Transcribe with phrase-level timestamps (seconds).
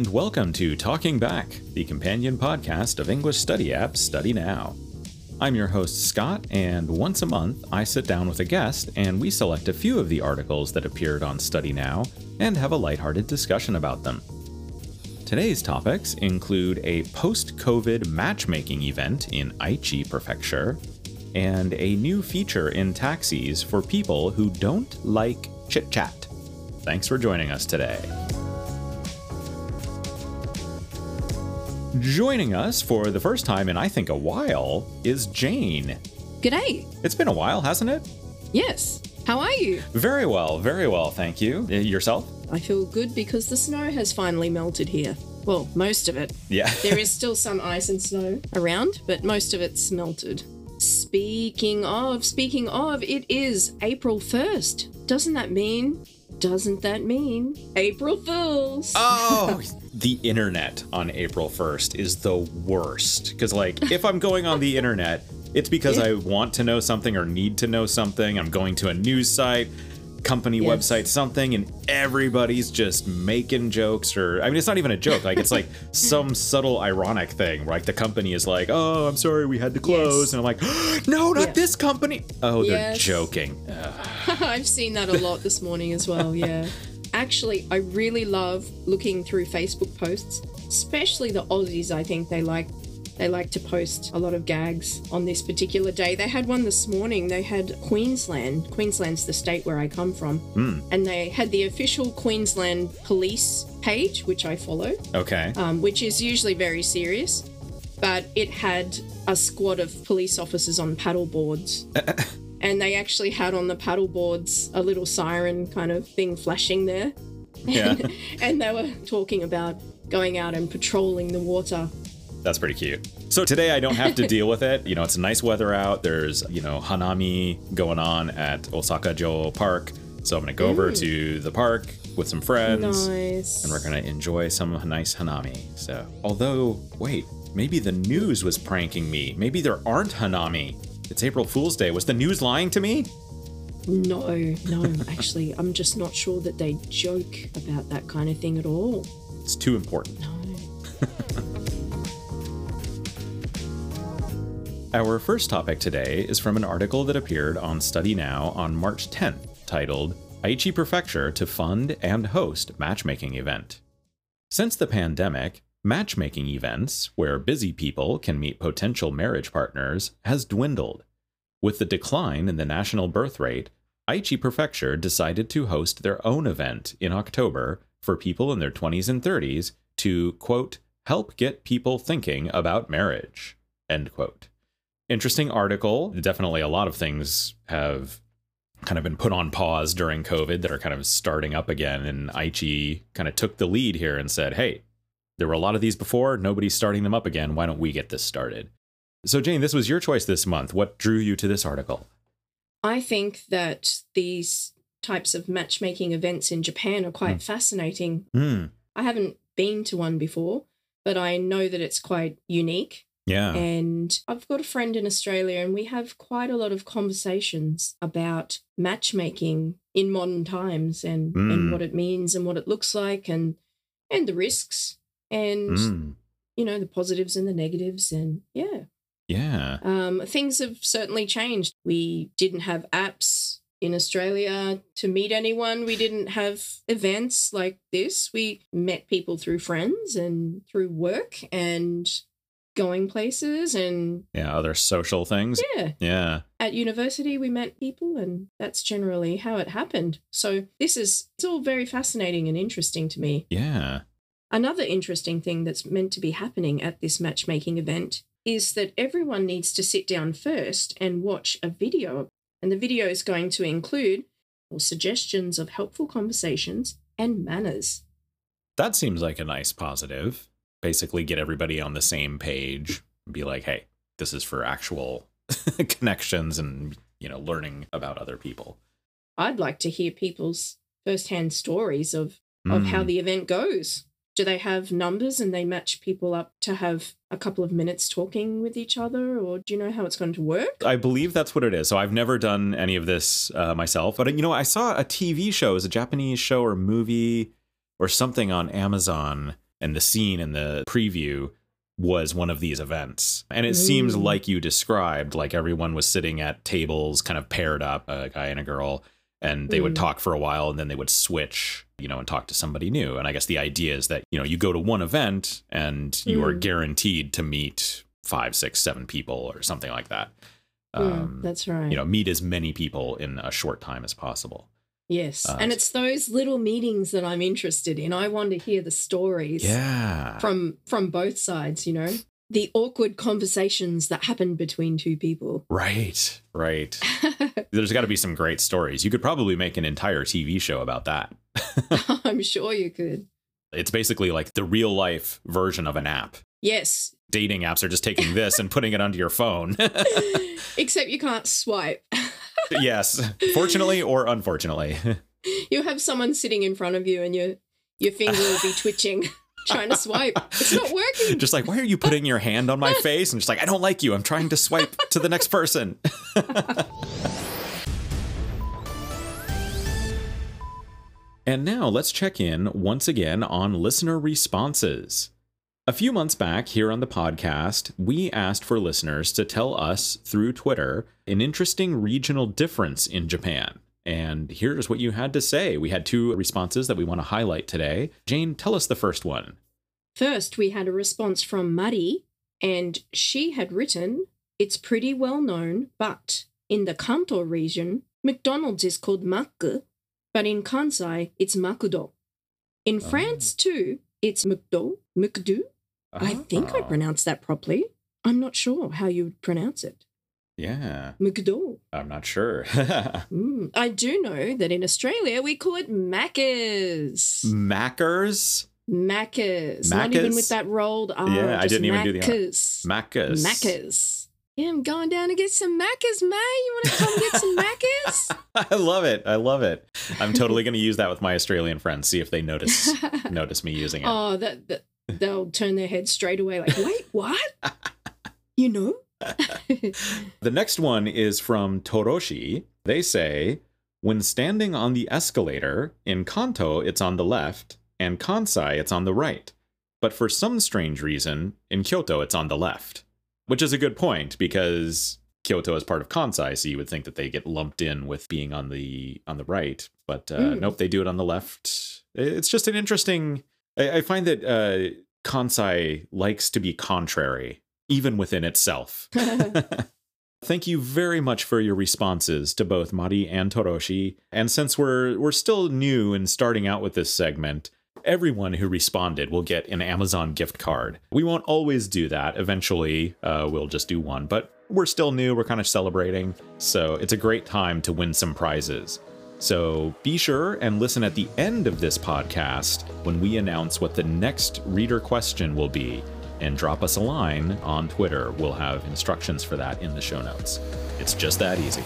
[0.00, 4.74] and welcome to Talking Back, the companion podcast of English study app Study Now.
[5.42, 9.20] I'm your host, Scott, and once a month I sit down with a guest and
[9.20, 12.04] we select a few of the articles that appeared on Study Now
[12.38, 14.22] and have a lighthearted discussion about them.
[15.26, 20.78] Today's topics include a post COVID matchmaking event in Aichi Prefecture
[21.34, 26.26] and a new feature in taxis for people who don't like chit chat.
[26.84, 28.29] Thanks for joining us today.
[31.98, 35.98] Joining us for the first time in I think a while is Jane.
[36.40, 36.86] G'day.
[37.04, 38.08] It's been a while, hasn't it?
[38.52, 39.02] Yes.
[39.26, 39.80] How are you?
[39.92, 41.66] Very well, very well, thank you.
[41.68, 42.30] Uh, Yourself?
[42.52, 45.16] I feel good because the snow has finally melted here.
[45.44, 46.32] Well, most of it.
[46.48, 46.70] Yeah.
[46.82, 50.44] There is still some ice and snow around, but most of it's melted.
[50.78, 55.06] Speaking of, speaking of, it is April 1st.
[55.08, 56.04] Doesn't that mean,
[56.38, 58.92] doesn't that mean April Fools?
[58.96, 59.60] Oh,
[59.94, 63.32] the internet on April 1st is the worst.
[63.32, 65.98] Because, like, if I'm going on the internet, it's because.
[65.98, 68.38] I want to know something or need to know something.
[68.38, 69.68] I'm going to a news site,
[70.22, 70.88] company Yes.
[70.90, 74.16] website, something, and everybody's just making jokes.
[74.16, 75.24] Or, I mean, it's not even a joke.
[75.24, 77.66] Like, it's like some subtle ironic thing.
[77.66, 80.26] Like, the company is like, oh, I'm sorry, we had to close.
[80.26, 80.32] Yes.
[80.32, 80.60] And I'm like,
[81.08, 81.52] no, not Yeah.
[81.52, 82.24] this company.
[82.42, 83.56] Oh, they're joking.
[84.40, 86.66] I've seen that a lot this morning as well, yeah.
[87.12, 91.90] Actually, I really love looking through Facebook posts, especially the Aussies.
[91.90, 92.68] I think they like
[93.20, 96.14] they like to post a lot of gags on this particular day.
[96.14, 97.28] They had one this morning.
[97.28, 98.70] They had Queensland.
[98.70, 100.40] Queensland's the state where I come from.
[100.90, 105.52] And they had the official Queensland police page, which I follow, Okay.
[105.56, 107.42] um, which is usually very serious.
[108.00, 108.98] But it had
[109.28, 111.84] a squad of police officers on paddle boards.
[112.62, 116.86] and they actually had on the paddle boards a little siren kind of thing flashing
[116.86, 117.12] there.
[117.66, 117.96] Yeah.
[118.40, 119.76] And they were talking about
[120.08, 121.90] going out and patrolling the water.
[122.42, 123.06] That's pretty cute.
[123.28, 124.86] So today I don't have to deal with it.
[124.86, 126.02] You know, it's nice weather out.
[126.02, 129.92] There's, you know, Hanami going on at Osaka Jo Park.
[130.22, 131.42] So I'm going to go over to mm.
[131.42, 131.86] the park
[132.16, 133.64] with some friends Nice.
[133.64, 135.56] and we're going to enjoy some nice Hanami.
[135.78, 137.24] So, although, wait,
[137.54, 139.34] maybe the news was pranking me.
[139.38, 140.76] Maybe there aren't Hanami.
[141.10, 141.90] It's April Fool's Day.
[141.90, 143.06] Was the news lying to me?
[143.88, 144.28] No,
[144.68, 148.66] no, actually, I'm just not sure that they joke about that kind of thing at
[148.66, 149.06] all.
[149.42, 150.20] It's too important.
[150.20, 150.36] No.
[154.92, 159.08] Our first topic today is from an article that appeared on Study Now on March
[159.08, 163.82] 10th, titled Aichi Prefecture to Fund and Host Matchmaking Event.
[164.50, 171.04] Since the pandemic, matchmaking events, where busy people can meet potential marriage partners, has dwindled.
[171.62, 173.70] With the decline in the national birth rate,
[174.08, 179.08] Aichi Prefecture decided to host their own event in October for people in their 20s
[179.08, 183.56] and 30s to, quote, help get people thinking about marriage,
[183.88, 184.48] end quote
[185.10, 186.10] interesting article.
[186.10, 188.20] Definitely a lot of things have
[188.84, 192.06] kind of been put on pause during COVID that are kind of starting up again.
[192.06, 194.84] And Aichi kind of took the lead here and said, hey,
[195.36, 196.36] there were a lot of these before.
[196.38, 197.54] Nobody's starting them up again.
[197.54, 198.70] Why don't we get this started?
[199.26, 200.72] So, Jane, this was your choice this month.
[200.72, 202.06] What drew you to this article?
[202.82, 204.72] I think that these
[205.02, 208.26] types of matchmaking events in Japan are quite fascinating.
[208.32, 208.66] Hmm.
[208.96, 210.64] I haven't been to one before,
[211.04, 213.06] but I know that it's quite unique.
[213.30, 213.54] Yeah.
[213.54, 217.96] And I've got a friend in Australia, and we have quite a lot of conversations
[218.02, 221.52] about matchmaking in modern times and, Mm.
[221.52, 223.56] and what it means and what it looks like and
[224.12, 224.98] and the risks
[225.30, 226.14] and Mm.
[226.56, 228.84] you know the positives and the negatives and yeah
[229.28, 229.78] Yeah.
[229.82, 235.96] um, things have certainly changed we didn't have apps in australia to meet anyone we
[235.96, 236.56] didn't have
[236.88, 242.10] events like this we met people through friends and through work and
[242.76, 244.56] going places and Yeah.
[244.56, 245.60] Other social things.
[245.74, 246.40] yeah Yeah.
[246.58, 251.44] at university we met people and that's generally how it happened so this is it's
[251.44, 254.02] all very fascinating and interesting to me Yeah.
[254.52, 259.46] Another interesting thing that's meant to be happening at this matchmaking event is that everyone
[259.46, 262.26] needs to sit down first and watch a video.
[262.60, 264.24] And the video is going to include
[264.68, 268.02] well, suggestions of helpful conversations and manners.
[268.76, 270.48] That seems like a nice positive.
[270.82, 273.84] Basically, get everybody on the same page and be like, hey,
[274.18, 275.26] this is for actual
[275.88, 278.76] connections and, you know, learning about other people.
[279.36, 283.06] I'd like to hear people's firsthand stories of, of how Mm.
[283.06, 284.04] the event goes.
[284.36, 288.08] Do they have numbers and they match people up to have a couple of minutes
[288.08, 289.38] talking with each other?
[289.38, 290.82] Or do you know how it's going to work?
[290.84, 291.88] I believe that's what it is.
[291.88, 295.04] So I've never done any of this uh, myself, but you know, I saw a
[295.04, 297.50] TV show, it was a Japanese show or movie
[297.98, 301.50] or something on Amazon and the scene in the preview
[301.98, 303.44] was one of these events.
[303.50, 307.82] And it seems like you described, like everyone was sitting at tables kind of paired
[307.82, 309.04] up, a guy and a girl,
[309.42, 309.96] and they would Mm.
[309.98, 312.90] talk for a while and then they would switch, you know, and talk to somebody
[312.90, 313.16] new.
[313.18, 316.20] And I guess the idea is that, you know, you go to one event and
[316.24, 316.60] you are Mm.
[316.60, 320.30] guaranteed to meet five, six, seven people or something like that.
[320.96, 321.90] Mm, Um, that's right.
[321.90, 324.69] you know, meet as many people in a short time as possible.
[325.10, 325.46] Yes.
[325.46, 328.14] uh, and it's those little meetings that I'm interested in.
[328.14, 330.38] I want to hear the stories Yeah.
[330.38, 332.08] from from both sides, you know.
[332.52, 335.66] The awkward conversations that happen between two people.
[335.68, 336.40] right.
[336.52, 336.98] Right.
[337.70, 339.04] There's got to be some great stories.
[339.04, 341.32] You could probably make an entire TV show about that.
[342.24, 343.26] I'm sure you could.
[343.72, 346.38] It's basically like the real life version of an app.
[346.60, 347.14] Yes.
[347.30, 349.76] Dating apps are just taking this and putting it onto your phone.
[350.76, 352.04] Except you can't swipe.
[352.72, 353.22] yes,
[353.54, 354.96] fortunately or unfortunately.
[355.70, 357.54] You'll have someone sitting in front of you and your
[358.00, 359.28] your finger will be twitching,
[359.68, 360.36] trying to swipe.
[360.52, 361.38] It's not working.
[361.38, 363.32] just like, why are you putting your hand on my face?
[363.32, 364.14] And just like, I don't like you.
[364.14, 365.98] I'm trying to swipe to the next person.
[371.46, 375.30] and now let's check in once again on listener responses.
[375.90, 380.18] A few months back here on the podcast, we asked for listeners to tell us
[380.24, 383.80] through Twitter an interesting regional difference in Japan.
[384.06, 385.76] And here's what you had to say.
[385.76, 388.12] We had two responses that we want to highlight today.
[388.24, 389.56] Jane, tell us the first one.
[390.14, 392.22] First, we had a response from Mari,
[392.62, 394.26] and she had written,
[394.60, 400.62] It's pretty well known, but in the Kanto region, McDonald's is called Mac, but in
[400.62, 402.12] Kansai, it's Makudo.
[402.84, 403.00] In oh.
[403.00, 405.62] France, too, it's McDo, McDo.
[406.12, 407.84] I think I Oh, pronounced that properly.
[408.24, 410.04] I'm not sure how you would pronounce it.
[410.56, 411.78] Yeah, McDo.
[411.92, 412.64] I'm not sure.
[413.32, 413.70] Mm.
[413.74, 417.44] I do know that in Australia we call it Macca's.
[417.46, 418.66] Mackers?
[418.90, 419.90] Macca's.
[419.90, 421.28] Not even with that rolled R.
[421.28, 422.26] Yeah, I didn't even do the R.
[422.26, 422.84] Macca's.
[422.86, 423.44] Maccas.
[423.46, 424.28] Macca's.
[424.56, 426.32] Yeah, I'm going down to get some Macca's, mate.
[426.32, 428.30] You want to come get some Macca's?
[428.72, 429.22] I love it.
[429.24, 429.88] I love it.
[430.18, 432.08] I'm totally going to use that with my Australian friends.
[432.08, 432.92] See if they notice
[433.30, 434.06] notice me using it.
[434.08, 434.84] oh, that, that
[435.18, 437.40] they'll turn their head straight away, like, wait, what?
[438.56, 438.94] You know?
[440.40, 442.64] The next one is from Toroshi.
[442.84, 443.60] They say,
[444.02, 449.04] when standing on the escalator, in Kanto it's on the left, and Kansai it's on
[449.04, 449.52] the right.
[450.02, 453.04] But for some strange reason, in Kyoto it's on the left.
[453.46, 457.04] Which is a good point because Kyoto is part of Kansai, so you would think
[457.04, 459.88] that they get lumped in with being on the on the right.
[460.06, 460.60] But uh, Mm.
[460.60, 462.02] nope, they do it on the left.
[462.14, 463.42] It's just an interesting.
[463.80, 464.94] I, I find that uh,
[465.24, 469.08] Kansai likes to be contrary, even within itself.
[470.42, 474.16] Thank you very much for your responses to both Mari and Toroshi.
[474.32, 477.70] And since we're we're still new and starting out with this segment,
[478.04, 480.98] everyone who responded will get an Amazon gift card.
[481.12, 482.38] We won't always do that.
[482.38, 485.34] Eventually, uh, we'll just do one, but we're still new.
[485.34, 489.00] We're kind of celebrating, so it's a great time to win some prizes.
[489.40, 493.94] So be sure and listen at the end of this podcast when we announce what
[493.94, 496.04] the next reader question will be
[496.40, 498.32] and drop us a line on Twitter.
[498.32, 500.60] We'll have instructions for that in the show notes.
[500.98, 501.82] It's just that easy.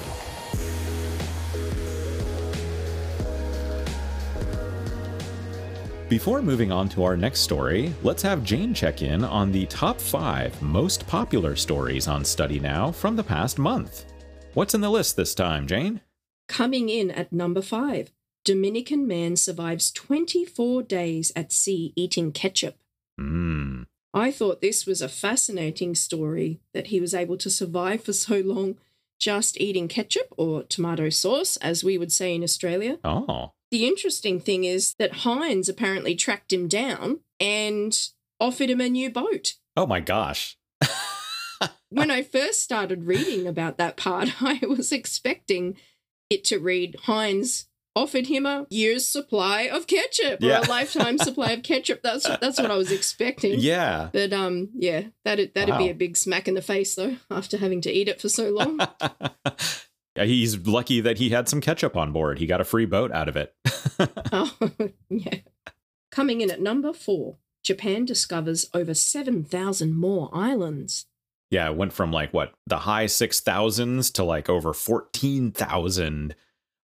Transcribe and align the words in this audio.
Before 6.08 6.42
moving 6.42 6.72
on 6.72 6.88
to 6.90 7.04
our 7.04 7.16
next 7.16 7.40
story, 7.40 7.94
let's 8.02 8.22
have 8.22 8.44
Jane 8.44 8.74
check 8.74 9.00
in 9.00 9.24
on 9.24 9.52
the 9.52 9.66
top 9.66 10.00
five 10.00 10.60
most 10.60 11.06
popular 11.06 11.54
stories 11.54 12.08
on 12.08 12.24
Study 12.24 12.58
Now 12.58 12.90
from 12.90 13.14
the 13.14 13.24
past 13.24 13.58
month. 13.58 14.06
What's 14.54 14.74
in 14.74 14.80
the 14.80 14.90
list 14.90 15.16
this 15.16 15.34
time, 15.34 15.66
Jane? 15.68 16.00
Coming 16.48 16.88
in 16.88 17.10
at 17.10 17.32
number 17.32 17.62
five 17.62 18.10
Dominican 18.44 19.06
man 19.08 19.36
survives 19.36 19.90
24 19.90 20.82
days 20.82 21.32
at 21.34 21.50
sea 21.50 21.92
eating 21.96 22.30
ketchup. 22.30 22.76
Hmm. 23.18 23.84
I 24.12 24.30
thought 24.30 24.60
this 24.60 24.86
was 24.86 25.00
a 25.00 25.08
fascinating 25.08 25.94
story 25.94 26.60
that 26.72 26.88
he 26.88 27.00
was 27.00 27.14
able 27.14 27.36
to 27.38 27.50
survive 27.50 28.04
for 28.04 28.12
so 28.12 28.40
long 28.40 28.76
just 29.18 29.60
eating 29.60 29.88
ketchup 29.88 30.26
or 30.36 30.64
tomato 30.64 31.08
sauce, 31.08 31.56
as 31.58 31.82
we 31.82 31.96
would 31.96 32.12
say 32.12 32.34
in 32.34 32.42
Australia. 32.42 32.98
Oh. 33.02 33.52
The 33.70 33.86
interesting 33.86 34.38
thing 34.38 34.64
is 34.64 34.94
that 34.98 35.18
Heinz 35.18 35.68
apparently 35.68 36.14
tracked 36.14 36.52
him 36.52 36.68
down 36.68 37.20
and 37.40 37.98
offered 38.38 38.70
him 38.70 38.80
a 38.80 38.88
new 38.88 39.10
boat. 39.10 39.54
Oh 39.76 39.86
my 39.86 40.00
gosh. 40.00 40.56
When 41.88 42.10
I 42.10 42.22
first 42.22 42.62
started 42.62 43.04
reading 43.04 43.46
about 43.46 43.78
that 43.78 43.96
part, 43.96 44.28
I 44.42 44.60
was 44.66 44.92
expecting 44.92 45.76
it 46.30 46.44
to 46.44 46.58
read 46.58 46.96
Heinz 47.04 47.66
offered 47.96 48.26
him 48.26 48.44
a 48.44 48.66
year's 48.70 49.06
supply 49.06 49.62
of 49.62 49.86
ketchup 49.86 50.42
or 50.42 50.46
Yeah. 50.46 50.60
a 50.66 50.68
lifetime 50.68 51.16
supply 51.28 51.52
of 51.52 51.62
ketchup. 51.62 52.00
That's 52.02 52.26
that's 52.38 52.60
what 52.60 52.70
I 52.70 52.76
was 52.76 52.90
expecting. 52.90 53.60
Yeah. 53.60 54.10
But 54.12 54.32
um, 54.32 54.70
yeah, 54.74 55.04
that'd 55.24 55.54
that'd 55.54 55.78
be 55.78 55.90
a 55.90 55.94
big 55.94 56.16
smack 56.16 56.48
in 56.48 56.54
the 56.54 56.62
face 56.62 56.94
though. 56.96 57.16
After 57.30 57.56
having 57.58 57.80
to 57.82 57.92
eat 57.92 58.08
it 58.08 58.20
for 58.20 58.28
so 58.28 58.50
long. 58.50 58.80
He's 60.16 60.64
lucky 60.66 61.00
that 61.00 61.18
he 61.18 61.30
had 61.30 61.48
some 61.48 61.60
ketchup 61.60 61.96
on 61.96 62.12
board. 62.12 62.38
He 62.38 62.46
got 62.46 62.60
a 62.60 62.64
free 62.64 62.86
boat 62.86 63.10
out 63.10 63.28
of 63.28 63.36
it. 63.36 63.52
oh, 64.32 64.56
yeah. 65.10 65.38
Coming 66.12 66.40
in 66.40 66.52
at 66.52 66.60
number 66.60 66.92
four, 66.92 67.38
Japan 67.64 68.04
discovers 68.04 68.66
over 68.72 68.94
seven 68.94 69.42
thousand 69.44 69.96
more 69.96 70.30
islands. 70.32 71.06
Yeah, 71.54 71.70
it 71.70 71.76
went 71.76 71.92
from 71.92 72.10
like 72.12 72.32
what, 72.34 72.52
the 72.66 72.78
high 72.78 73.06
6,000s 73.06 74.12
to 74.14 74.24
like 74.24 74.48
over 74.48 74.72
14,000. 74.74 76.34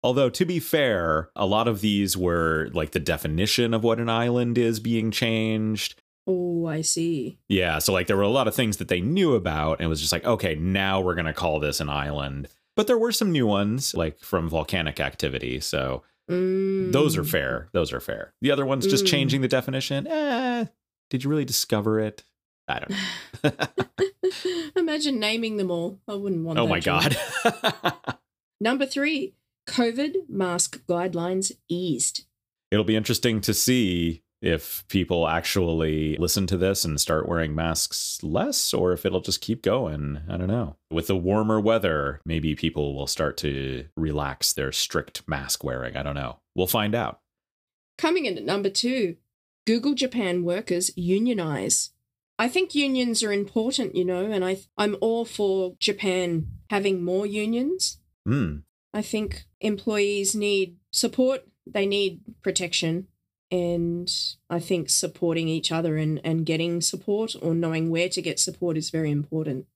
Although, 0.03 0.31
to 0.31 0.45
be 0.47 0.61
fair, 0.61 1.29
a 1.37 1.45
lot 1.45 1.69
of 1.69 1.81
these 1.83 2.17
were 2.17 2.71
like 2.73 2.93
the 2.93 3.01
definition 3.01 3.75
of 3.75 3.85
what 3.85 3.99
an 4.01 4.09
island 4.09 4.57
is 4.57 4.81
being 4.81 5.11
changed. 5.11 5.95
Oh, 6.27 6.67
I 6.67 6.81
see. 6.83 7.39
Yeah, 7.49 7.79
so 7.81 7.93
like 7.93 8.07
there 8.07 8.17
were 8.17 8.23
a 8.23 8.29
lot 8.29 8.49
of 8.49 8.55
things 8.55 8.77
that 8.79 8.89
they 8.89 9.01
knew 9.01 9.35
about, 9.35 9.79
and 9.79 9.87
it 9.87 9.89
was 9.89 10.01
just 10.01 10.13
like, 10.13 10.25
okay, 10.25 10.55
now 10.55 11.01
we're 11.01 11.15
going 11.15 11.27
to 11.27 11.33
call 11.35 11.61
this 11.61 11.81
an 11.81 11.91
island. 11.91 12.49
But 12.77 12.87
there 12.87 12.97
were 12.99 13.13
some 13.13 13.33
new 13.33 13.47
ones, 13.47 13.93
like 13.95 14.21
from 14.21 14.49
volcanic 14.49 15.01
activity. 15.01 15.61
So 15.61 16.03
Mm. 16.31 16.93
those 16.93 17.17
are 17.19 17.25
fair. 17.25 17.69
Those 17.73 17.93
are 17.93 17.99
fair. 18.01 18.33
The 18.41 18.53
other 18.53 18.65
ones 18.65 18.87
just 18.87 19.05
Mm. 19.05 19.09
changing 19.09 19.41
the 19.41 19.49
definition. 19.49 20.07
Eh, 20.07 20.67
Did 21.11 21.25
you 21.25 21.31
really 21.31 21.45
discover 21.45 21.99
it? 21.99 22.23
I 22.69 22.79
don't 22.79 22.91
know. 22.91 23.51
Imagine 24.77 25.19
naming 25.19 25.57
them 25.57 25.71
all. 25.71 26.01
I 26.09 26.15
wouldn't 26.15 26.45
want 26.45 26.59
oh 26.59 26.67
my 26.67 26.81
job. 26.81 27.15
god. 27.45 27.95
Number 28.61 28.87
three, 28.87 29.35
COVID 29.69 30.29
mask 30.29 30.85
guidelines 30.87 31.53
eased. 31.69 32.25
It'll 32.71 32.85
be 32.85 32.97
interesting 32.97 33.41
to 33.43 33.55
see 33.55 34.23
if 34.43 34.85
people 34.89 35.29
actually 35.29 36.17
listen 36.17 36.47
to 36.47 36.57
this 36.57 36.85
and 36.85 37.01
start 37.01 37.29
wearing 37.29 37.55
masks 37.55 38.23
less 38.23 38.73
or 38.73 38.93
if 38.93 39.05
it'll 39.05 39.21
just 39.21 39.41
keep 39.41 39.63
going. 39.63 40.21
I 40.29 40.37
don't 40.37 40.49
know. 40.49 40.77
With 40.91 41.09
the 41.09 41.17
warmer 41.17 41.61
weather, 41.61 42.21
maybe 42.25 42.55
people 42.55 42.95
will 42.95 43.07
start 43.07 43.37
to 43.39 43.87
relax 43.97 44.53
their 44.53 44.73
strict 44.73 45.29
mask 45.29 45.63
wearing. 45.63 45.97
I 45.97 46.03
don't 46.03 46.15
know. 46.15 46.39
We'll 46.55 46.67
find 46.67 46.95
out. 46.95 47.21
Coming 47.99 48.25
in 48.25 48.39
at 48.39 48.45
number 48.45 48.71
two, 48.71 49.17
Google 49.67 49.95
Japan 49.95 50.43
workers 50.43 50.91
unionize. 50.97 51.91
I 52.41 52.49
think 52.49 52.75
unions 52.75 53.23
are 53.23 53.35
important, 53.35 53.95
you 53.95 54.05
know, 54.05 54.25
and 54.25 54.43
I 54.43 54.61
I'm 54.79 54.97
all 55.03 55.27
for 55.27 55.75
Japan 55.79 56.47
having 56.71 57.05
more 57.05 57.27
unions. 57.27 57.99
Hmm. 58.27 58.61
I 58.95 59.03
think 59.03 59.45
employees 59.61 60.35
need 60.35 60.77
support, 60.91 61.43
they 61.67 61.85
need 61.85 62.23
protection, 62.43 63.09
and 63.51 64.11
I 64.49 64.59
think 64.59 64.89
supporting 64.89 65.49
each 65.49 65.71
other 65.71 65.99
and, 65.99 66.19
and 66.25 66.47
getting 66.47 66.81
support 66.81 67.35
or 67.43 67.55
knowing 67.55 67.91
where 67.91 68.09
to 68.09 68.23
get 68.23 68.41
support 68.41 68.79
is 68.79 68.89
very 68.89 69.11
important. 69.11 69.67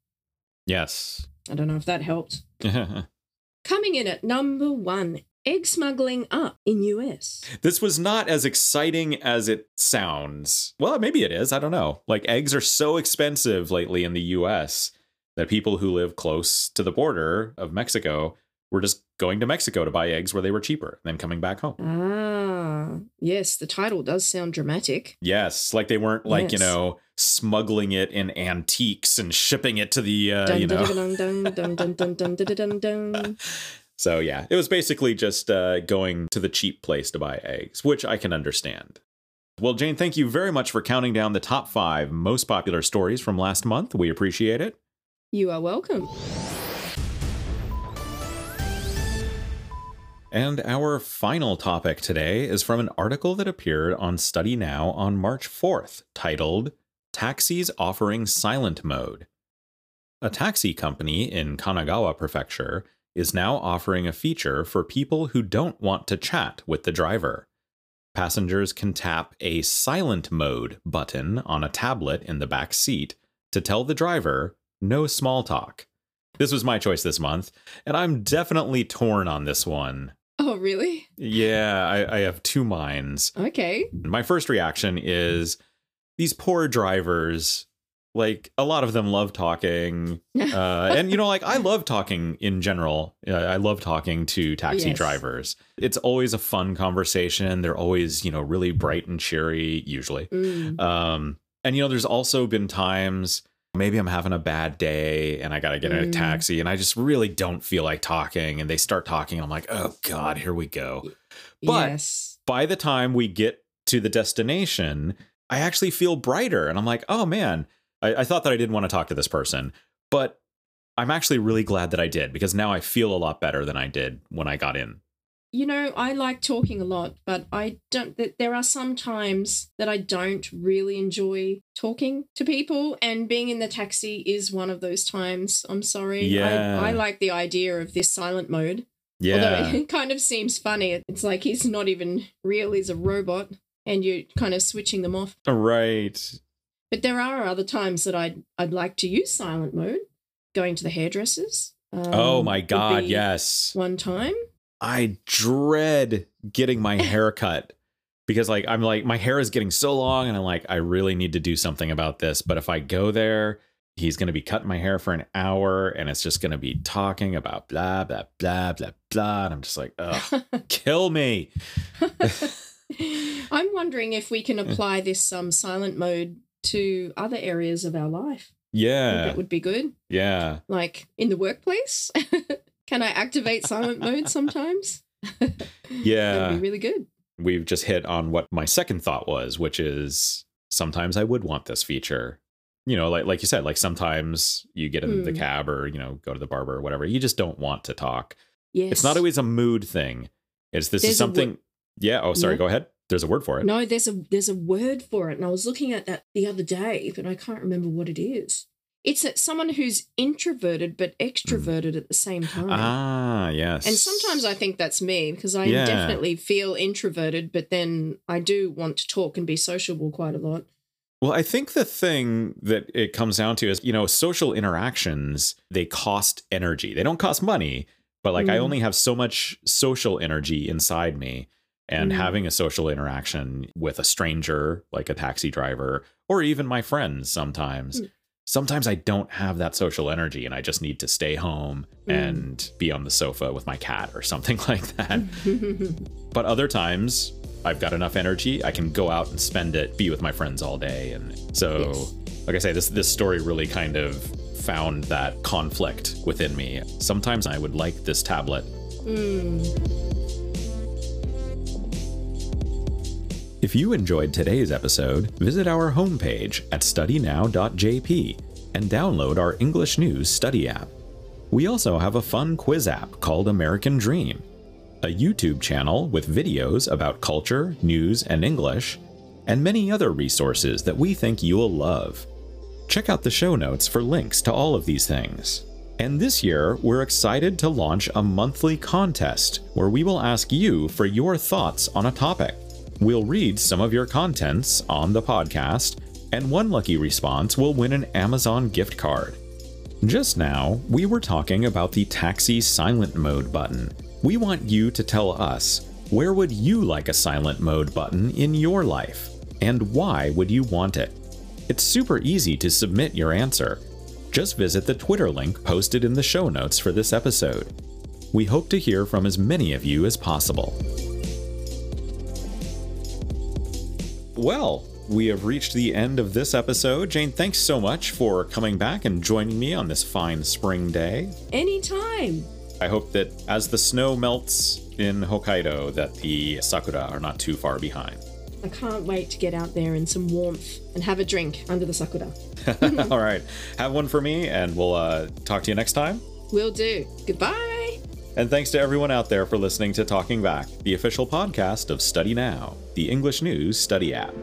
Yes. 0.64 1.26
I 1.50 1.54
don't 1.54 1.68
know 1.68 1.76
if 1.76 1.84
that 1.84 2.00
helped. 2.00 2.44
Coming 2.62 3.94
in 3.94 4.06
at 4.06 4.24
number 4.24 4.72
one, 4.72 5.20
egg 5.46 5.66
smuggling 5.66 6.26
up 6.30 6.58
in 6.64 6.82
US. 6.84 7.42
this 7.62 7.80
was 7.82 7.98
not 7.98 8.28
as 8.28 8.44
exciting 8.44 9.22
as 9.22 9.48
it 9.48 9.68
sounds. 9.76 10.74
Well, 10.78 10.98
maybe 10.98 11.22
it 11.22 11.32
is. 11.32 11.52
I 11.52 11.58
don't 11.58 11.70
know. 11.70 12.02
Like 12.06 12.24
eggs 12.28 12.54
are 12.54 12.60
so 12.60 12.96
expensive 12.96 13.70
lately 13.70 14.04
in 14.04 14.12
the 14.12 14.20
US 14.20 14.90
that 15.36 15.48
people 15.48 15.78
who 15.78 15.90
live 15.92 16.16
close 16.16 16.68
to 16.70 16.82
the 16.82 16.92
border 16.92 17.54
of 17.58 17.72
Mexico 17.72 18.36
were 18.70 18.80
just 18.80 19.02
going 19.18 19.38
to 19.40 19.46
Mexico 19.46 19.84
to 19.84 19.90
buy 19.90 20.08
eggs 20.10 20.34
where 20.34 20.42
they 20.42 20.50
were 20.50 20.60
cheaper, 20.60 20.98
then 21.04 21.16
coming 21.16 21.40
back 21.40 21.60
home. 21.60 21.76
Ah, 21.80 22.98
yes, 23.20 23.56
the 23.56 23.66
title 23.66 24.02
does 24.02 24.26
sound 24.26 24.52
dramatic. 24.52 25.16
Yes, 25.20 25.72
like 25.72 25.88
they 25.88 25.98
weren't 25.98 26.26
like, 26.26 26.50
you 26.50 26.58
know, 26.58 26.98
smuggling 27.16 27.92
it 27.92 28.10
in 28.10 28.36
antiques 28.36 29.18
and 29.18 29.32
shipping 29.32 29.78
it 29.78 29.92
to 29.92 30.02
the, 30.02 30.32
uh, 30.32 30.46
Dun, 30.46 30.60
you 30.60 30.66
know. 30.66 30.84
So 33.96 34.18
yeah, 34.18 34.46
it 34.50 34.56
was 34.56 34.68
basically 34.68 35.14
just 35.14 35.50
uh, 35.50 35.80
going 35.80 36.28
to 36.30 36.40
the 36.40 36.48
cheap 36.48 36.82
place 36.82 37.10
to 37.12 37.18
buy 37.18 37.40
eggs, 37.44 37.84
which 37.84 38.04
I 38.04 38.16
can 38.16 38.32
understand. 38.32 39.00
Well, 39.60 39.74
Jane, 39.74 39.94
thank 39.94 40.16
you 40.16 40.28
very 40.28 40.50
much 40.50 40.72
for 40.72 40.82
counting 40.82 41.12
down 41.12 41.32
the 41.32 41.40
top 41.40 41.68
five 41.68 42.10
most 42.10 42.44
popular 42.44 42.82
stories 42.82 43.20
from 43.20 43.38
last 43.38 43.64
month. 43.64 43.94
We 43.94 44.10
appreciate 44.10 44.60
it. 44.60 44.76
You 45.30 45.50
are 45.50 45.60
welcome. 45.60 46.08
And 50.32 50.60
our 50.64 50.98
final 50.98 51.56
topic 51.56 52.00
today 52.00 52.48
is 52.48 52.64
from 52.64 52.80
an 52.80 52.88
article 52.98 53.36
that 53.36 53.46
appeared 53.46 53.94
on 53.94 54.18
Study 54.18 54.56
Now 54.56 54.90
on 54.90 55.16
March 55.16 55.48
4th, 55.48 56.02
titled 56.12 56.72
Taxis 57.12 57.70
Offering 57.78 58.26
Silent 58.26 58.82
Mode. 58.82 59.28
A 60.20 60.30
taxi 60.30 60.74
company 60.74 61.30
in 61.30 61.56
Kanagawa 61.56 62.18
Prefecture 62.18 62.84
is 63.14 63.34
now 63.34 63.56
offering 63.56 64.06
a 64.06 64.12
feature 64.12 64.64
for 64.64 64.82
people 64.84 65.28
who 65.28 65.42
don't 65.42 65.80
want 65.80 66.06
to 66.08 66.16
chat 66.16 66.62
with 66.66 66.82
the 66.82 66.92
driver. 66.92 67.46
Passengers 68.14 68.72
can 68.72 68.92
tap 68.92 69.34
a 69.40 69.62
silent 69.62 70.30
mode 70.30 70.78
button 70.86 71.38
on 71.40 71.64
a 71.64 71.68
tablet 71.68 72.22
in 72.22 72.38
the 72.38 72.46
back 72.46 72.72
seat 72.72 73.16
to 73.52 73.60
tell 73.60 73.84
the 73.84 73.94
driver 73.94 74.56
no 74.80 75.06
small 75.06 75.42
talk. 75.42 75.86
This 76.38 76.52
was 76.52 76.64
my 76.64 76.78
choice 76.78 77.02
this 77.02 77.20
month, 77.20 77.50
and 77.86 77.96
I'm 77.96 78.22
definitely 78.22 78.84
torn 78.84 79.28
on 79.28 79.44
this 79.44 79.66
one. 79.66 80.12
Oh, 80.38 80.56
really? 80.56 81.06
Yeah, 81.16 81.86
I, 81.86 82.16
I 82.16 82.20
have 82.20 82.42
two 82.42 82.64
minds. 82.64 83.32
Okay. 83.36 83.84
My 83.92 84.22
first 84.22 84.48
reaction 84.48 84.98
is 84.98 85.56
these 86.18 86.32
poor 86.32 86.66
drivers. 86.66 87.66
Like 88.16 88.52
a 88.56 88.64
lot 88.64 88.84
of 88.84 88.92
them 88.92 89.08
love 89.08 89.32
talking, 89.32 90.20
uh, 90.38 90.94
and 90.96 91.10
you 91.10 91.16
know, 91.16 91.26
like 91.26 91.42
I 91.42 91.56
love 91.56 91.84
talking 91.84 92.36
in 92.40 92.60
general. 92.62 93.16
Uh, 93.26 93.32
I 93.34 93.56
love 93.56 93.80
talking 93.80 94.24
to 94.26 94.54
taxi 94.54 94.88
Yes. 94.90 94.96
drivers. 94.98 95.56
It's 95.78 95.96
always 95.96 96.32
a 96.32 96.38
fun 96.38 96.76
conversation. 96.76 97.62
They're 97.62 97.76
always, 97.76 98.24
you 98.24 98.30
know, 98.30 98.40
really 98.40 98.70
bright 98.70 99.08
and 99.08 99.18
cheery. 99.18 99.82
Usually, 99.86 100.26
Mm. 100.26 100.78
um, 100.80 101.38
and 101.64 101.74
you 101.74 101.82
know, 101.82 101.88
there's 101.88 102.04
also 102.04 102.46
been 102.46 102.68
times 102.68 103.42
maybe 103.76 103.98
I'm 103.98 104.06
having 104.06 104.32
a 104.32 104.38
bad 104.38 104.78
day 104.78 105.40
and 105.40 105.52
I 105.52 105.58
got 105.58 105.70
to 105.72 105.80
get 105.80 105.90
in 105.90 105.98
a 105.98 106.06
Mm. 106.06 106.12
taxi 106.12 106.60
and 106.60 106.68
I 106.68 106.76
just 106.76 106.94
really 106.96 107.28
don't 107.28 107.64
feel 107.64 107.82
like 107.82 108.00
talking. 108.02 108.60
And 108.60 108.70
they 108.70 108.76
start 108.76 109.04
talking. 109.04 109.38
and 109.38 109.42
I'm 109.44 109.50
like, 109.50 109.66
oh 109.68 109.94
God, 110.02 110.38
here 110.38 110.54
we 110.54 110.66
go. 110.68 111.10
But- 111.60 111.88
yes. 111.90 112.38
By 112.46 112.66
the 112.66 112.76
time 112.76 113.14
we 113.14 113.26
get 113.26 113.64
to 113.86 113.98
the 113.98 114.08
destination, 114.08 115.14
I 115.50 115.58
actually 115.58 115.90
feel 115.90 116.14
brighter. 116.14 116.68
And 116.68 116.78
I'm 116.78 116.84
like, 116.84 117.04
oh 117.08 117.26
man, 117.26 117.66
I, 118.04 118.20
I 118.20 118.24
thought 118.24 118.44
that 118.44 118.52
I 118.52 118.56
didn't 118.56 118.74
want 118.74 118.84
to 118.84 118.88
talk 118.94 119.08
to 119.08 119.14
this 119.14 119.28
person. 119.28 119.72
But 120.10 120.40
I'm 120.96 121.10
actually 121.10 121.38
really 121.38 121.64
glad 121.64 121.90
that 121.90 122.00
I 122.00 122.06
did 122.08 122.32
because 122.32 122.54
now 122.54 122.72
I 122.72 122.80
feel 122.80 123.14
a 123.14 123.18
lot 123.18 123.40
better 123.40 123.64
than 123.64 123.76
I 123.76 123.88
did 123.88 124.20
when 124.28 124.46
I 124.46 124.56
got 124.56 124.76
in. 124.76 125.00
You 125.50 125.66
know, 125.66 125.92
I 125.96 126.12
like 126.14 126.40
talking 126.40 126.80
a 126.80 126.84
lot, 126.84 127.14
but 127.24 127.46
I 127.52 127.78
don't. 127.92 128.16
th- 128.16 128.34
There 128.40 128.56
are 128.56 128.62
some 128.64 128.96
times 128.96 129.70
that 129.78 129.88
I 129.88 129.98
don't 129.98 130.48
really 130.52 130.98
enjoy 130.98 131.60
talking 131.76 132.24
to 132.34 132.44
people, 132.44 132.98
and 133.00 133.28
being 133.28 133.50
in 133.50 133.60
the 133.60 133.68
taxi 133.68 134.16
is 134.26 134.50
one 134.52 134.68
of 134.68 134.80
those 134.80 135.04
times. 135.04 135.64
I'm 135.68 135.82
sorry. 135.82 136.24
Yeah. 136.26 136.80
I, 136.82 136.88
I 136.88 136.92
like 136.92 137.20
the 137.20 137.30
idea 137.30 137.80
of 137.80 137.94
this 137.94 138.10
silent 138.10 138.50
mode. 138.50 138.84
Yeah. 139.20 139.34
Although 139.34 139.78
it 139.78 139.88
kind 139.98 140.10
of 140.10 140.20
seems 140.20 140.58
funny. 140.58 141.00
It's 141.08 141.22
like 141.22 141.44
he's 141.44 141.64
not 141.64 141.86
even 141.86 142.24
real, 142.42 142.72
he's 142.72 142.90
a 142.90 142.96
robot, 142.96 143.50
and 143.86 144.04
you're 144.04 144.22
kind 144.36 144.54
of 144.54 144.62
switching 144.62 145.02
them 145.02 145.14
off. 145.14 145.36
right. 145.46 146.34
But 146.94 147.02
there 147.02 147.20
are 147.20 147.42
other 147.42 147.64
times 147.64 148.04
that 148.04 148.14
I'd 148.14 148.44
I'd 148.56 148.72
like 148.72 148.94
to 148.98 149.08
use 149.08 149.34
silent 149.34 149.74
mode. 149.74 149.98
Going 150.54 150.76
to 150.76 150.84
the 150.84 150.90
hairdressers. 150.90 151.74
um, 151.92 152.06
oh 152.12 152.42
my 152.44 152.60
God. 152.60 153.02
Yes. 153.02 153.72
One 153.74 153.96
time. 153.96 154.34
I 154.80 155.18
dread 155.26 156.28
getting 156.52 156.80
my 156.80 157.02
hair 157.02 157.32
cut 157.32 157.72
because 158.28 158.48
like 158.48 158.66
I'm 158.68 158.80
like 158.80 159.04
my 159.04 159.16
hair 159.16 159.40
is 159.40 159.50
getting 159.50 159.72
so 159.72 159.98
long 159.98 160.28
and 160.28 160.36
I'm 160.36 160.44
like 160.44 160.66
I 160.68 160.76
really 160.76 161.16
need 161.16 161.32
to 161.32 161.40
do 161.40 161.56
something 161.56 161.90
about 161.90 162.20
this 162.20 162.42
but 162.42 162.58
if 162.58 162.68
I 162.68 162.78
go 162.78 163.10
there 163.10 163.58
he's 163.96 164.16
going 164.16 164.28
to 164.28 164.32
be 164.32 164.42
cutting 164.42 164.68
my 164.68 164.78
hair 164.78 165.00
for 165.00 165.12
an 165.12 165.24
hour 165.34 165.88
and 165.88 166.08
it's 166.08 166.22
just 166.22 166.40
going 166.40 166.52
to 166.52 166.58
be 166.58 166.80
talking 166.84 167.34
about 167.34 167.66
blah 167.66 168.04
blah 168.04 168.22
blah 168.38 168.72
blah 168.72 168.90
blah 169.10 169.46
and 169.46 169.54
I'm 169.54 169.62
just 169.62 169.76
like 169.76 169.94
ugh 169.98 170.44
kill 170.68 171.10
me 171.10 171.50
I'm 173.50 173.68
wondering 173.72 174.12
if 174.12 174.30
we 174.30 174.44
can 174.44 174.60
apply 174.60 175.00
this 175.00 175.32
um, 175.32 175.50
silent 175.50 175.96
mode 175.96 176.36
to 176.64 177.12
other 177.16 177.36
areas 177.38 177.84
of 177.84 177.94
our 177.94 178.08
life. 178.08 178.52
Yeah 178.72 179.26
that 179.26 179.36
would 179.36 179.48
be 179.48 179.60
good. 179.60 179.92
yeah 180.08 180.60
Like 180.68 181.06
in 181.16 181.28
the 181.28 181.36
workplace. 181.36 182.10
can 182.86 183.02
I 183.02 183.08
activate 183.08 183.66
silent 183.66 184.00
mode 184.00 184.28
sometimes? 184.28 185.02
Yeah. 185.90 186.38
That'd 186.38 186.60
be 186.60 186.68
really 186.68 186.78
good. 186.78 187.06
we've 187.38 187.64
just 187.64 187.84
hit 187.84 188.04
on 188.06 188.30
what 188.30 188.46
my 188.50 188.64
second 188.64 189.02
thought 189.02 189.26
was 189.28 189.58
which 189.58 189.78
is 189.80 190.44
sometimes 190.70 191.16
I 191.16 191.24
would 191.24 191.44
want 191.44 191.66
this 191.66 191.82
feature 191.82 192.40
you 192.86 192.96
know 192.96 193.08
like 193.10 193.24
like 193.26 193.42
you 193.42 193.48
said 193.48 193.64
like 193.64 193.76
sometimes 193.76 194.66
you 194.74 194.88
get 194.88 195.04
in 195.04 195.24
the 195.24 195.30
Hmm. 195.30 195.36
cab 195.38 195.68
or 195.68 195.86
you 195.86 195.98
know 195.98 196.18
go 196.22 196.32
to 196.32 196.38
the 196.40 196.46
barber 196.46 196.74
or 196.74 196.80
whatever 196.82 197.04
you 197.04 197.18
just 197.20 197.36
don't 197.36 197.58
want 197.58 197.84
to 197.84 197.94
talk 197.94 198.36
Yes. 198.72 198.90
It's 198.90 199.04
not 199.04 199.16
always 199.16 199.38
a 199.38 199.42
mood 199.44 199.84
thing. 199.86 200.30
It's 200.72 200.88
this 200.88 201.02
There's 201.02 201.14
is 201.14 201.20
wo- 201.20 201.26
something. 201.26 201.58
Yeah. 202.00 202.22
Oh, 202.22 202.34
sorry. 202.34 202.54
Yeah. 202.54 202.58
Go 202.58 202.66
ahead. 202.66 202.86
There's 203.08 203.22
a 203.22 203.26
word 203.28 203.44
for 203.44 203.60
it. 203.60 203.66
No, 203.66 203.84
there's 203.84 204.08
a 204.08 204.12
there's 204.30 204.48
a 204.48 204.54
word 204.54 205.02
for 205.02 205.30
it, 205.30 205.36
and 205.36 205.44
I 205.44 205.48
was 205.50 205.66
looking 205.66 205.92
at 205.92 206.06
that 206.06 206.24
the 206.34 206.46
other 206.46 206.62
day, 206.62 207.12
but 207.14 207.26
I 207.26 207.34
can't 207.34 207.60
remember 207.60 207.88
what 207.88 208.08
it 208.08 208.20
is. 208.20 208.66
It's 209.04 209.20
that 209.22 209.38
someone 209.38 209.68
who's 209.70 210.08
introverted 210.16 210.96
but 210.96 211.18
extroverted 211.18 211.94
at 211.94 212.08
the 212.08 212.14
same 212.14 212.46
time. 212.48 212.70
Ah, 212.70 213.50
yes. 213.50 213.86
And 213.86 213.96
sometimes 213.96 214.46
I 214.46 214.54
think 214.54 214.78
that's 214.78 215.02
me 215.02 215.32
because 215.32 215.54
I 215.54 215.66
Yeah. 215.66 215.84
definitely 215.84 216.36
feel 216.36 216.74
introverted, 216.74 217.52
but 217.52 217.68
then 217.68 218.16
I 218.26 218.40
do 218.40 218.70
want 218.70 218.96
to 218.96 219.06
talk 219.06 219.36
and 219.36 219.46
be 219.46 219.56
sociable 219.56 220.10
quite 220.10 220.34
a 220.34 220.38
lot. 220.38 220.64
Well, 221.20 221.32
I 221.32 221.42
think 221.42 221.72
the 221.74 221.84
thing 221.84 222.54
that 222.62 222.90
it 222.94 223.12
comes 223.12 223.36
down 223.36 223.56
to 223.56 223.68
is, 223.68 223.84
you 223.84 223.92
know, 223.92 224.06
social 224.06 224.54
interactions, 224.54 225.54
they 225.70 225.84
cost 225.84 226.42
energy. 226.50 226.94
They 226.94 227.02
don't 227.02 227.18
cost 227.18 227.42
money, 227.42 227.86
but 228.22 228.32
like 228.32 228.48
I 228.48 228.56
Mm. 228.56 228.62
only 228.62 228.78
have 228.80 228.94
so 228.94 229.14
much 229.14 229.58
social 229.66 230.18
energy 230.18 230.66
inside 230.66 231.18
me. 231.18 231.48
And 231.88 232.12
Mm. 232.12 232.16
having 232.16 232.46
a 232.46 232.50
social 232.50 232.88
interaction 232.88 233.66
with 233.76 233.98
a 233.98 234.04
stranger, 234.04 234.84
like 234.92 235.08
a 235.10 235.14
taxi 235.14 235.50
driver, 235.50 236.04
or 236.28 236.42
even 236.42 236.66
my 236.66 236.80
friends 236.80 237.30
sometimes, 237.30 238.00
Mm. 238.00 238.10
sometimes 238.46 238.86
I 238.86 238.94
don't 238.94 239.30
have 239.32 239.58
that 239.58 239.74
social 239.74 240.10
energy 240.10 240.46
and 240.46 240.54
I 240.54 240.62
just 240.62 240.80
need 240.80 240.98
to 241.00 241.08
stay 241.08 241.34
home 241.34 241.84
Mm. 242.08 242.12
and 242.30 242.70
be 242.78 242.90
on 242.90 243.04
the 243.04 243.10
sofa 243.10 243.52
with 243.52 243.66
my 243.66 243.76
cat 243.76 244.10
or 244.14 244.22
something 244.32 244.58
like 244.68 244.96
that. 244.96 245.20
But 246.32 246.46
other 246.46 246.66
times, 246.68 247.32
I've 247.64 247.80
got 247.80 247.92
enough 247.92 248.16
energy, 248.16 248.64
I 248.64 248.70
can 248.72 248.90
go 248.90 249.10
out 249.10 249.28
and 249.30 249.38
spend 249.40 249.76
it, 249.76 249.96
be 249.96 250.10
with 250.10 250.20
my 250.22 250.32
friends 250.32 250.62
all 250.62 250.76
day. 250.78 251.12
And 251.12 251.38
so, 251.56 251.92
Yes. 251.94 252.14
like 252.46 252.56
I 252.56 252.58
say, 252.60 252.72
this 252.72 252.88
this 252.88 253.08
story 253.08 253.40
really 253.40 253.66
kind 253.66 253.96
of 253.96 254.16
found 254.60 255.04
that 255.04 255.42
conflict 255.42 256.16
within 256.26 256.56
me. 256.56 256.80
Sometimes 256.98 257.46
I 257.46 257.58
would 257.58 257.74
like 257.74 258.04
this 258.04 258.22
tablet. 258.22 258.64
If 263.64 263.74
you 263.74 263.94
enjoyed 263.94 264.34
today's 264.34 264.70
episode, 264.70 265.30
visit 265.38 265.66
our 265.66 265.90
homepage 265.90 266.66
at 266.70 266.82
studynow.jp 266.82 268.38
and 268.74 268.84
download 268.84 269.38
our 269.38 269.56
English 269.58 269.96
News 269.96 270.28
Study 270.28 270.68
app. 270.68 270.86
We 271.50 271.66
also 271.66 271.98
have 271.98 272.16
a 272.16 272.20
fun 272.20 272.58
quiz 272.58 272.86
app 272.86 273.20
called 273.22 273.48
American 273.48 273.96
Dream, 273.96 274.42
a 275.02 275.06
YouTube 275.06 275.62
channel 275.62 276.08
with 276.08 276.28
videos 276.28 276.92
about 276.92 277.22
culture, 277.22 277.74
news, 277.80 278.22
and 278.24 278.44
English, 278.44 278.98
and 279.46 279.64
many 279.64 279.90
other 279.90 280.12
resources 280.12 280.82
that 280.82 280.98
we 280.98 281.14
think 281.14 281.42
you'll 281.42 281.72
love. 281.72 282.26
Check 282.88 283.08
out 283.08 283.22
the 283.22 283.30
show 283.30 283.56
notes 283.56 283.88
for 283.88 284.02
links 284.02 284.42
to 284.42 284.52
all 284.52 284.74
of 284.74 284.84
these 284.84 285.06
things. 285.06 285.64
And 285.98 286.20
this 286.20 286.44
year, 286.44 286.76
we're 286.82 287.00
excited 287.00 287.58
to 287.60 287.70
launch 287.70 288.10
a 288.14 288.22
monthly 288.22 288.76
contest 288.76 289.60
where 289.72 289.88
we 289.88 290.04
will 290.04 290.20
ask 290.20 290.52
you 290.52 290.86
for 290.88 291.06
your 291.06 291.38
thoughts 291.38 291.88
on 291.94 292.04
a 292.04 292.12
topic. 292.12 292.56
We'll 293.04 293.26
read 293.26 293.58
some 293.58 293.82
of 293.82 293.92
your 293.92 294.06
contents 294.06 294.82
on 294.88 295.12
the 295.12 295.20
podcast, 295.20 295.98
and 296.32 296.50
one 296.50 296.70
lucky 296.70 296.96
response 296.96 297.58
will 297.58 297.74
win 297.74 297.92
an 297.92 298.04
Amazon 298.14 298.70
gift 298.70 298.96
card. 298.96 299.36
Just 300.06 300.38
now, 300.38 300.80
we 300.88 301.04
were 301.04 301.20
talking 301.20 301.66
about 301.66 301.92
the 301.92 302.06
taxi 302.06 302.62
silent 302.62 303.14
mode 303.14 303.52
button. 303.52 303.92
We 304.22 304.38
want 304.38 304.62
you 304.62 304.90
to 304.90 305.02
tell 305.02 305.32
us 305.32 305.86
where 306.08 306.32
would 306.32 306.50
you 306.50 306.80
like 306.80 307.10
a 307.10 307.12
silent 307.12 307.60
mode 307.60 307.92
button 307.92 308.30
in 308.30 308.54
your 308.54 308.84
life, 308.84 309.28
and 309.60 309.92
why 309.92 310.30
would 310.30 310.50
you 310.50 310.62
want 310.62 310.96
it? 310.96 311.12
It's 311.68 311.82
super 311.82 312.20
easy 312.20 312.56
to 312.56 312.70
submit 312.70 313.14
your 313.14 313.32
answer. 313.34 313.80
Just 314.30 314.56
visit 314.56 314.86
the 314.86 314.94
Twitter 314.94 315.30
link 315.30 315.62
posted 315.62 316.06
in 316.06 316.14
the 316.14 316.22
show 316.22 316.48
notes 316.48 316.78
for 316.78 316.90
this 316.90 317.12
episode. 317.12 317.70
We 318.32 318.46
hope 318.46 318.70
to 318.70 318.78
hear 318.78 319.04
from 319.04 319.26
as 319.26 319.36
many 319.36 319.74
of 319.74 319.84
you 319.84 320.06
as 320.06 320.16
possible. 320.16 320.72
Well, 324.44 324.84
we 325.08 325.28
have 325.28 325.46
reached 325.46 325.72
the 325.72 325.94
end 325.94 326.20
of 326.20 326.34
this 326.34 326.52
episode. 326.52 327.08
Jane, 327.08 327.32
thanks 327.32 327.56
so 327.56 327.80
much 327.80 328.10
for 328.10 328.44
coming 328.44 328.76
back 328.76 329.06
and 329.06 329.24
joining 329.24 329.58
me 329.58 329.72
on 329.72 329.88
this 329.88 330.02
fine 330.02 330.44
spring 330.44 330.90
day. 330.90 331.30
Anytime. 331.50 332.44
I 332.78 332.88
hope 332.88 333.10
that 333.12 333.32
as 333.48 333.68
the 333.68 333.78
snow 333.78 334.14
melts 334.14 334.82
in 334.98 335.22
Hokkaido 335.22 335.94
that 335.94 336.14
the 336.16 336.60
sakura 336.60 337.08
are 337.10 337.20
not 337.20 337.38
too 337.38 337.54
far 337.54 337.78
behind. 337.78 338.18
I 338.62 338.68
can't 338.68 339.04
wait 339.04 339.30
to 339.30 339.38
get 339.38 339.54
out 339.54 339.72
there 339.74 339.94
in 339.94 340.06
some 340.06 340.28
warmth 340.28 340.78
and 340.94 341.02
have 341.02 341.20
a 341.20 341.24
drink 341.24 341.64
under 341.70 341.86
the 341.86 341.94
sakura. 341.94 342.30
All 343.10 343.18
right. 343.18 343.40
Have 343.78 343.92
one 343.92 344.08
for 344.08 344.20
me 344.20 344.50
and 344.50 344.76
we'll 344.76 344.92
uh, 344.92 345.28
talk 345.46 345.62
to 345.62 345.70
you 345.70 345.74
next 345.74 345.94
time. 345.94 346.20
Will 346.52 346.70
do. 346.70 347.06
Goodbye. 347.26 347.73
And 348.36 348.50
thanks 348.50 348.72
to 348.72 348.80
everyone 348.80 349.12
out 349.12 349.28
there 349.28 349.46
for 349.46 349.56
listening 349.56 349.92
to 349.92 350.04
Talking 350.04 350.42
Back, 350.42 350.66
the 350.82 350.94
official 350.94 351.26
podcast 351.26 351.90
of 351.90 352.02
Study 352.02 352.34
Now, 352.34 352.76
the 352.94 353.08
English 353.08 353.42
News 353.42 353.78
Study 353.78 354.12
app. 354.12 354.34